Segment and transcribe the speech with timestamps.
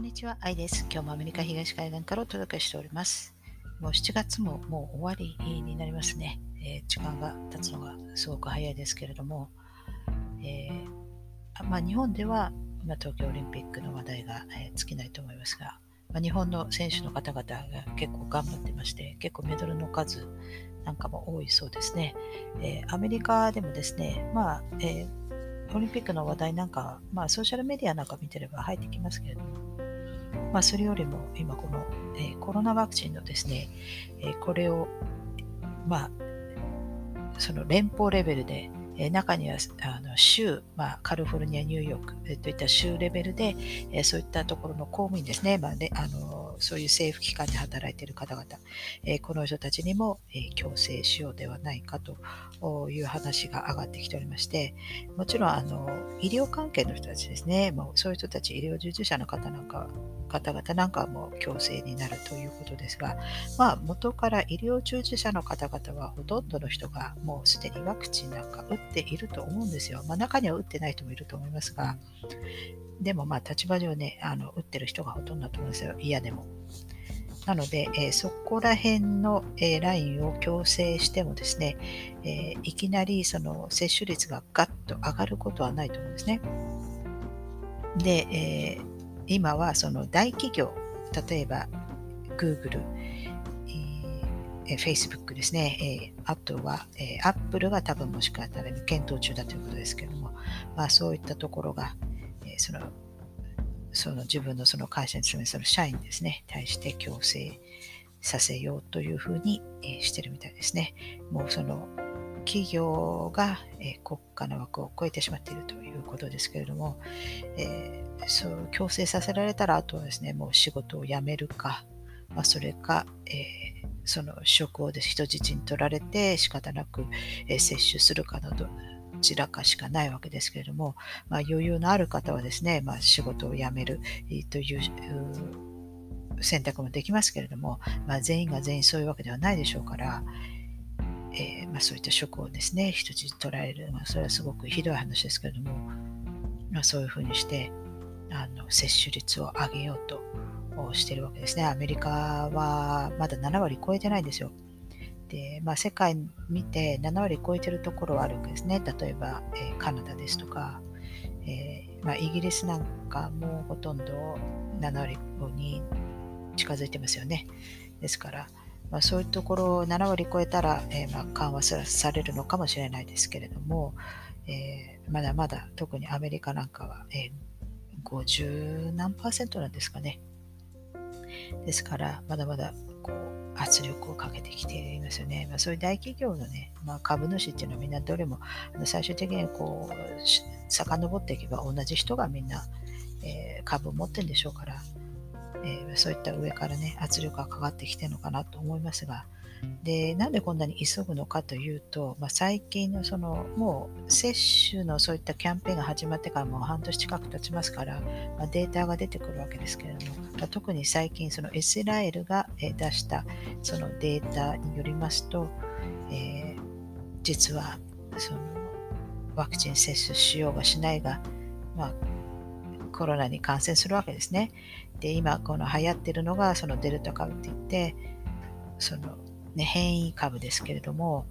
[0.00, 0.86] んにちは、アイです。
[0.90, 3.34] 今日もアメリカ東海岸からお届けしております。
[3.80, 6.40] もう7月ももう終わりになりますね。
[6.64, 9.50] えー、時間が経つのがすごく早いですけれども、
[10.42, 12.50] えー、まあ、日本では、
[12.86, 15.78] まあ、東京オリンピックの話題が、えー、尽きないと思いますが、
[16.14, 20.26] まあ、日本の選手の方々が結構頑張ってまして、結構メダルの数
[20.86, 22.14] なんかも多いそうですね。
[22.62, 25.06] えアメリカでもですね、まあ、え
[25.74, 29.79] オリンピックの話題なんか、まあ、ソーシャルメディアなんか見てれば入ってきますけれども、
[30.52, 31.84] まあ、それよりも今この、
[32.16, 33.68] えー、コロナワクチンのですね、
[34.20, 34.88] えー、これを、
[35.86, 36.10] まあ、
[37.38, 43.56] その連邦レベルで、えー、中にはあの州、まあ、カリフォルニア、ニューヨーク、えー、といった州レベルで、
[43.92, 48.46] えー、そういったところの公務員ですね、まあねあのそういう政府機関で働いている方々、
[49.04, 54.74] えー、この人たちにも、えー、強制しようではないかという話が上がってきておりまして、
[55.16, 55.88] もちろんあの
[56.20, 59.88] 医療関係の人たちですね、もうそういう人たち、医療従事者の方なんか
[60.30, 63.16] 方々なんかも強制になるということですが、
[63.58, 70.02] まあ、元から医療従事者の方々はほとんどの人がもうすでにワクチンなんか打っていると思うんですよ。
[70.08, 71.98] まあ、中には打ってない人もいると思いますが、
[73.00, 75.94] でもまあ立場上ね、あの打ってる人がほとんどだと思うんですよ。
[75.98, 76.46] 嫌でも。
[77.46, 81.76] なので、えー、そこら辺の、えー、ラインを強制してもですね、
[82.22, 86.40] えー、いきなりその接種率がガッと上がることはないと思うんですね。
[87.96, 88.78] で、え
[89.30, 90.74] 今はその大企業、
[91.28, 91.68] 例えば
[92.36, 92.82] Google、
[94.66, 100.32] え Facebook ですね、えあとは、え Apple が多分もしかしたら検討中だということですけども、
[100.76, 101.94] まあ、そういったところが
[102.44, 102.80] え、その
[103.92, 107.60] その自分のその会社に勤めその社員ですね、対して強制
[108.20, 110.92] させようというふうに、えしてるみたいですね。
[111.30, 111.88] もうその
[112.50, 116.98] 企業が、え国家の枠を超えてしまっているということですけれども、
[117.56, 121.84] えー、そう強制させられたら、あとはですね、もう仕事を辞めるか、
[122.34, 127.04] まあ、それか、えー、その職をで人質に取られて仕方なく、
[127.46, 128.66] えー、接種するかなど、
[129.20, 130.96] ちらかしかないわけですけれども、
[131.28, 134.00] まあ、余裕のある方はですね、まあ、仕事を辞める
[134.50, 134.80] という
[136.40, 137.78] 選択もできますけれども、
[138.08, 140.24] まあ、全員が全員そういうわけではないでしょうから、
[141.32, 145.74] えー、まあ、そういった職をですね、人質取られる、まあ、それはすごくひどい話ですけれども、
[146.70, 147.72] まあ、そういうふうにして
[148.30, 151.66] あの接種率を上げようとしてるわけですね。
[151.66, 154.50] アメリカはまだ7割超えてないんですよ。
[155.28, 156.16] で、まあ、世界
[156.48, 158.82] 見て7割超えてるところはあるわけですね。
[158.98, 160.80] 例えば、えー、カナダですとか、
[161.46, 164.04] えー、まあ、イギリスなんかもほとんど
[164.80, 165.18] 7割
[165.54, 165.82] に
[166.56, 167.46] 近づいてますよね。
[168.00, 168.48] ですから、
[168.90, 173.94] まあ、そういうところを7割超えたら、えー、まあ、緩和されるのかもしれないですけれども、
[174.48, 177.30] えまだまだ特にアメリカなんかは、え
[178.04, 180.20] 50何パーセントなんですかね。
[181.66, 185.46] ですから、まだまだこう圧力をかけてきていますよね。
[185.48, 188.40] まあ、そういう大企業のね、まあ、株主っていうのはみんなどれも
[188.84, 192.64] 最終的にこう遡っていけば同じ人がみんな、
[193.22, 194.80] えー、株を持ってるんでしょうから、
[195.64, 199.26] えー、そういった上からね圧力がかかってきてるのかなと思いますが、
[199.82, 204.34] で、なんでこんなに急ぐのかというと、まあ、最近のその、もう接
[204.70, 208.00] 種のそういったキャンペーンが始まってからもう半年近く経ちますから、
[208.38, 213.24] まあ、データが出てくるわけですけれども、まあ、特に最近そのイスラエルが出した
[213.62, 215.50] そのデータによりますと、
[216.10, 216.62] えー、
[217.22, 217.78] 実は
[218.16, 218.40] その
[219.36, 221.20] ワクチン接種しようがしないが、
[221.76, 221.94] まあ、
[222.92, 224.50] コロナに感染するわけですね。
[225.00, 227.94] で、今この流行ってるのがそのデルタ株って言って、
[228.78, 229.16] その
[229.54, 231.26] ね、変異株ですけれども、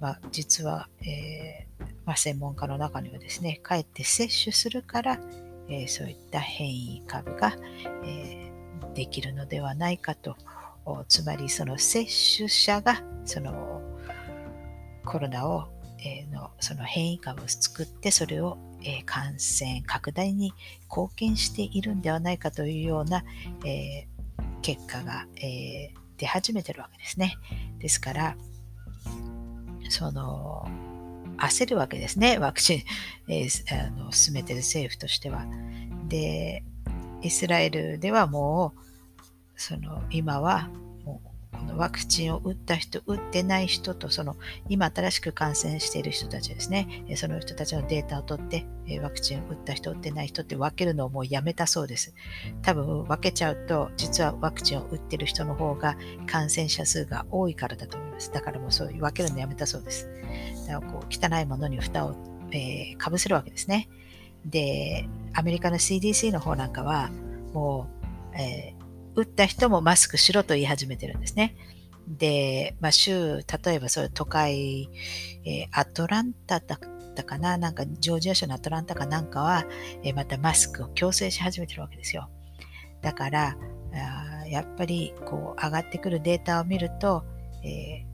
[0.00, 5.18] まあ、実は、えー、まあ、専門家の中にはですね、かえって接種するから、
[5.68, 7.56] えー、そういった変異株が、
[8.04, 10.36] えー、できるのではないかと、
[11.08, 13.82] つまりその接種者がその
[15.04, 20.52] コロナを、え、のその変異株を作ってそれを、え、感染拡大に
[20.88, 23.24] 貢献しているんではないかというような、
[23.64, 24.06] え、
[24.62, 27.36] 結果が、え、出始めてるわけですね。
[27.78, 28.36] ですから、
[29.88, 30.68] その、
[31.38, 32.38] 焦るわけですね。
[32.38, 32.82] ワクチン、
[33.28, 35.46] えー、あの進めてる政府としては。
[36.08, 36.64] で、
[37.22, 38.80] イスラエルではもう、
[39.56, 40.68] その、今は
[41.68, 44.36] のワクチンを打った人、打ってない人と、その
[44.68, 48.66] 今新しく感染している人たちですね、その人たちのデータを取って、
[49.00, 52.14] ワクチンを打った人、打ってない人って分けるのをもうやめたそうです。
[52.62, 58.32] 多分分けちゃうと、実はワクチンを打ってる人の方が感染者数が多いからだと思います。
[58.32, 60.08] だからもうそういう分けるのやめたそうです。
[60.66, 62.16] だからこう汚いものに蓋を、
[62.50, 63.88] えー、かぶせるわけですね。
[64.44, 67.10] で、アメリカの CDC の方なんかは、
[67.52, 67.98] もう
[68.38, 68.77] えー、
[69.18, 71.56] 打った人もマスクしろと言い始めてるんですね。
[72.06, 74.88] で、まあ、州、例えばそういう都会、
[75.44, 79.64] えー、アトランタだったかな、なんかジョージア州のアトランタかなんかは、
[80.04, 82.30] えー、またマスクを強制し始めてるわけですよ。
[83.02, 83.56] だから、
[83.92, 87.24] あやっぱりこう上がってくるデータを見ると、
[87.64, 88.06] え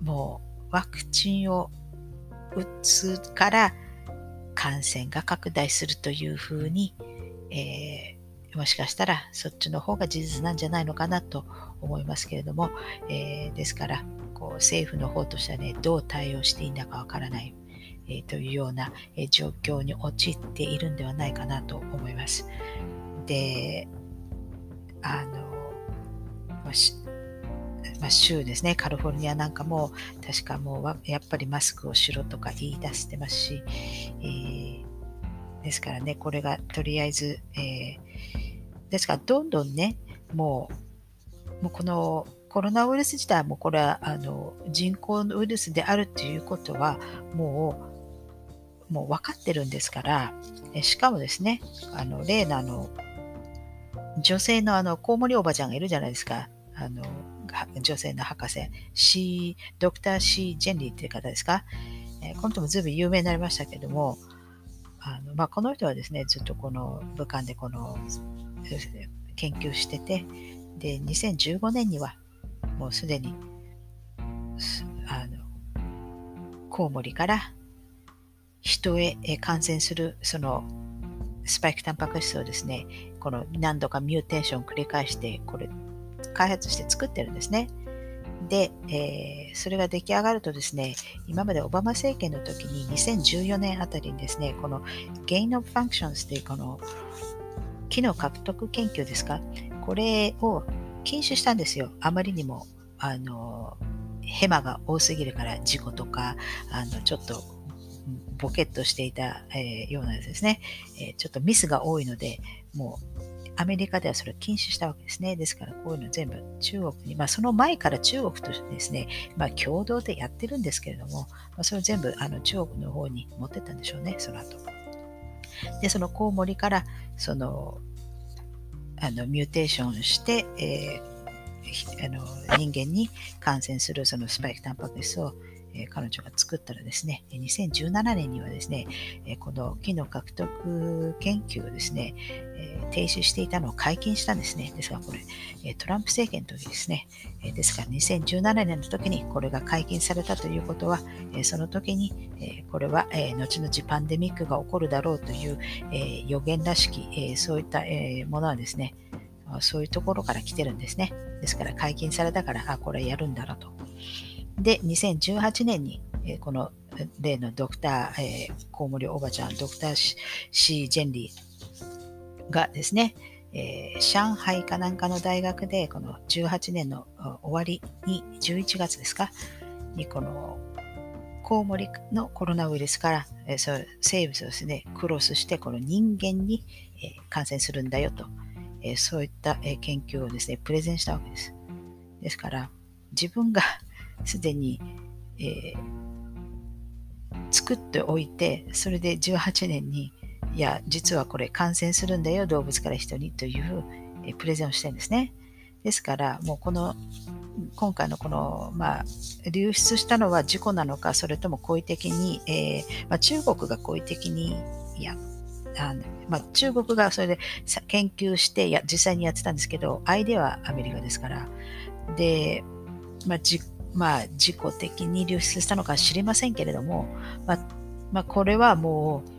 [0.00, 1.70] ー、もうワクチンを
[2.54, 3.74] 打つから
[4.54, 6.94] 感染が拡大するというふうに、
[7.50, 8.17] えー、
[8.58, 11.44] もしかしたらそっちの方が事実なんじゃないのかなと
[11.80, 12.70] 思いますけれども、
[13.08, 17.54] えー、ですからこう政府の方としてはねどう対応していいんだかわからない、
[18.08, 22.48] えー、というような、え状況に陥っているんではないかなと思います。
[23.26, 23.86] で
[25.02, 25.48] あの
[28.00, 29.92] まあ、州ですね、カリフォルニアなんかも、
[30.24, 33.62] 確かもうやっぱりマスクをしろとか言い出してますし、
[34.20, 34.84] えー、
[35.64, 38.07] ですからね、これがとりあえず、えー、
[38.90, 39.96] ですからどんどんね、
[40.34, 40.70] も
[41.60, 46.98] う、もうこのコロナウイルス自体もこれはあの人工のウイルスであるということは
[47.34, 47.92] も
[48.90, 50.32] うもう分かってるんですから
[50.82, 51.60] しかもですね
[51.94, 52.88] あの例のあの
[54.22, 56.48] 女性のあのコウモリおばちゃんがいるじゃないですか。
[56.74, 57.02] あの
[57.80, 58.60] 女性の博士、
[58.94, 61.64] シー、ドクター・シー・ジェンリーっていう方ですか、
[62.22, 64.16] えー、この人もずいぶん有名になりましたけども、
[65.00, 67.98] あのまあ、この人はですね、ずっとこの武漢でこの
[69.36, 70.24] 研究してて、
[70.78, 72.14] で、2015年には
[72.78, 73.34] もうすでに、
[75.06, 75.38] あの、
[76.70, 77.52] コウモリから
[78.60, 80.64] 人へ感染するその
[81.44, 82.86] スパイクタンパク質をですね、
[83.20, 85.68] この何度かミューテーションを繰り返して、これ
[86.34, 87.68] 開発して作ってるんですね。
[88.48, 90.94] で、えー、それが出来上がるとですね、
[91.26, 94.82] 今までオバマ政権の時に2014年あたりにですね、この
[95.26, 96.78] Gain of Functions というこの
[97.98, 99.40] 機能獲得研究ですか、
[99.84, 100.62] これを
[101.02, 101.90] 禁止したんですよ。
[102.00, 102.64] あまりにも、
[102.96, 103.76] あの、
[104.22, 106.36] ヘマが多すぎるから事故とか、
[106.70, 107.42] あの、ちょっと
[108.40, 110.60] ボケっとしていた、えー、ようなですね、
[111.00, 112.38] えー、ちょっとミスが多いので、
[112.72, 115.34] もうアメリカではそれを禁止したわけですね。
[115.34, 124.56] ですからこういうの全部中国に、まあその前から中国としてですね、まあ共同でやってるんですけれども、まあ、それを全部あの中国の方に持ってったんでしょうね、その後。
[125.82, 126.84] で、そのコウモリから
[127.16, 127.80] その
[129.00, 132.24] あのミューテーションして、えー、あの
[132.56, 133.10] 人間に
[133.40, 135.34] 感染するそのスパイクタンパク質を
[135.78, 138.86] え彼女が作ったらですね、2017年にはですね、
[139.38, 142.14] この機能獲得研究をですね、
[142.90, 144.72] 停止していたのを解禁したんですね。
[144.74, 147.06] ですが、これ、トランプ政権の時ですね。
[147.54, 151.00] ですから、2017年の時にこれが解禁されたということは、
[151.42, 152.12] その時に、
[152.72, 155.58] これは、後々パンデミックが起こるだろうという
[156.26, 157.82] 予言らしき、そういった
[158.28, 158.94] ものはですね、
[159.60, 161.12] そういうところから来てるんですね。
[161.40, 163.68] ですから解禁されたから、あ、これやるんだろうと。
[164.60, 166.72] で、2018年に、えー、この
[167.20, 169.94] 例のドクター、えー、コウモリおばちゃん、ドクター
[170.50, 173.14] シー・ジェンリーがですね、
[173.52, 177.06] えー、上海かなんかの大学で、この18年の
[177.42, 179.30] 終わりに、11月ですか、
[179.94, 180.58] にこの
[181.44, 186.64] コウモリのコロナウイルスから、えー、そう生物をですね、クロスして、この人間に、
[187.02, 188.26] えー、感染するんだよと、
[188.82, 191.54] えー、そういった、え、研究をですね、プレゼンしたわけです。
[192.20, 192.70] ですから、
[193.12, 193.62] 自分が
[194.24, 194.80] すでに、
[195.38, 195.78] えー、
[197.50, 200.12] 作っておいて、それで18年に、
[200.54, 203.84] いや、実はこれ感染するんだよ、動物から人にという、
[204.24, 205.32] えー、プレゼンをしてるんですね。
[205.84, 206.94] ですから、もうこの、
[207.74, 209.04] 今回のこの、まあ、
[209.50, 214.56] 流出したのは事故なのか、それとも好意的に、えー、まあ、中国が好意的に、
[214.96, 215.16] いや、
[215.78, 217.38] あのまあ、中国がそれで
[217.86, 221.48] 研究してや実際にやってたんですけど、相手はアメリカですから、
[222.16, 222.64] で、
[223.26, 223.38] まあ、
[223.94, 227.06] まあ、自己的に流出したのか知りませんけれども、
[227.46, 227.68] まあ、
[228.12, 229.38] まあ、これはもう、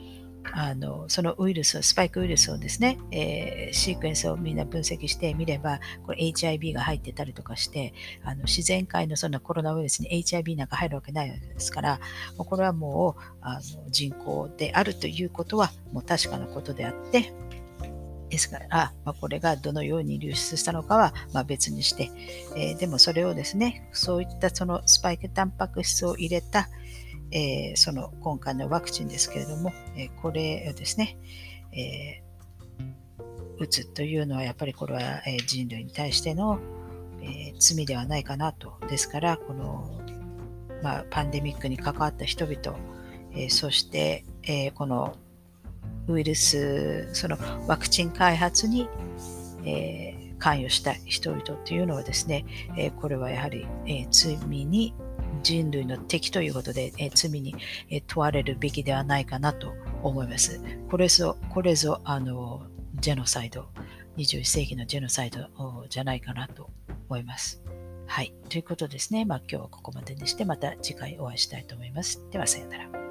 [0.51, 11.99] あのそのウイルス、スパイクウイルスをですね、えー、シークエンスをみんな分析してみれば、これ HIV が入ってたりとかして、あの自然界のそんなコロナウイルスに HIV なんか入るわけないわけですから、
[12.37, 17.31] これはもうあの人口であるということはもう確かなことであって、
[18.29, 22.11] ですから、まあ、これがどのように流出したのかはま別にして、
[22.55, 26.69] えー、でもそれをですね、そういったそのスパイクタンパク質を入れた、
[27.31, 31.17] えー、その今回のワクチンですけれども、えー、これをですね、
[31.73, 32.23] え
[33.59, 36.59] 打つというのはやっぱりこれは、人類に対しての、
[37.21, 38.79] え罪ではないかなと。
[38.87, 39.99] ですから、この、
[40.81, 42.79] まあ、パンデミックに関わった人々、
[43.35, 45.17] えそして、えこの
[46.09, 47.37] ウイルス、その
[47.67, 48.89] ワクチン開発に
[49.65, 52.45] えー、関与した人々というのはですね、
[52.77, 54.93] えこれはやはり、え罪に
[55.43, 57.55] 人類の敵ということで、え罪に、
[57.89, 59.73] え問われるべきではないかなと
[60.03, 60.61] 思います。
[60.89, 62.63] これぞ、これぞ、あの、
[62.95, 63.67] ジェノサイド、
[64.17, 65.47] 21世紀のジェノサイド
[65.89, 66.69] じゃないかなと
[67.09, 67.61] 思います。
[68.07, 68.33] はい。
[68.49, 69.23] ということですね。
[69.23, 72.21] まあ今日はここまでにして、また次回お会いしたいと思います。
[72.31, 73.08] では、さようなら。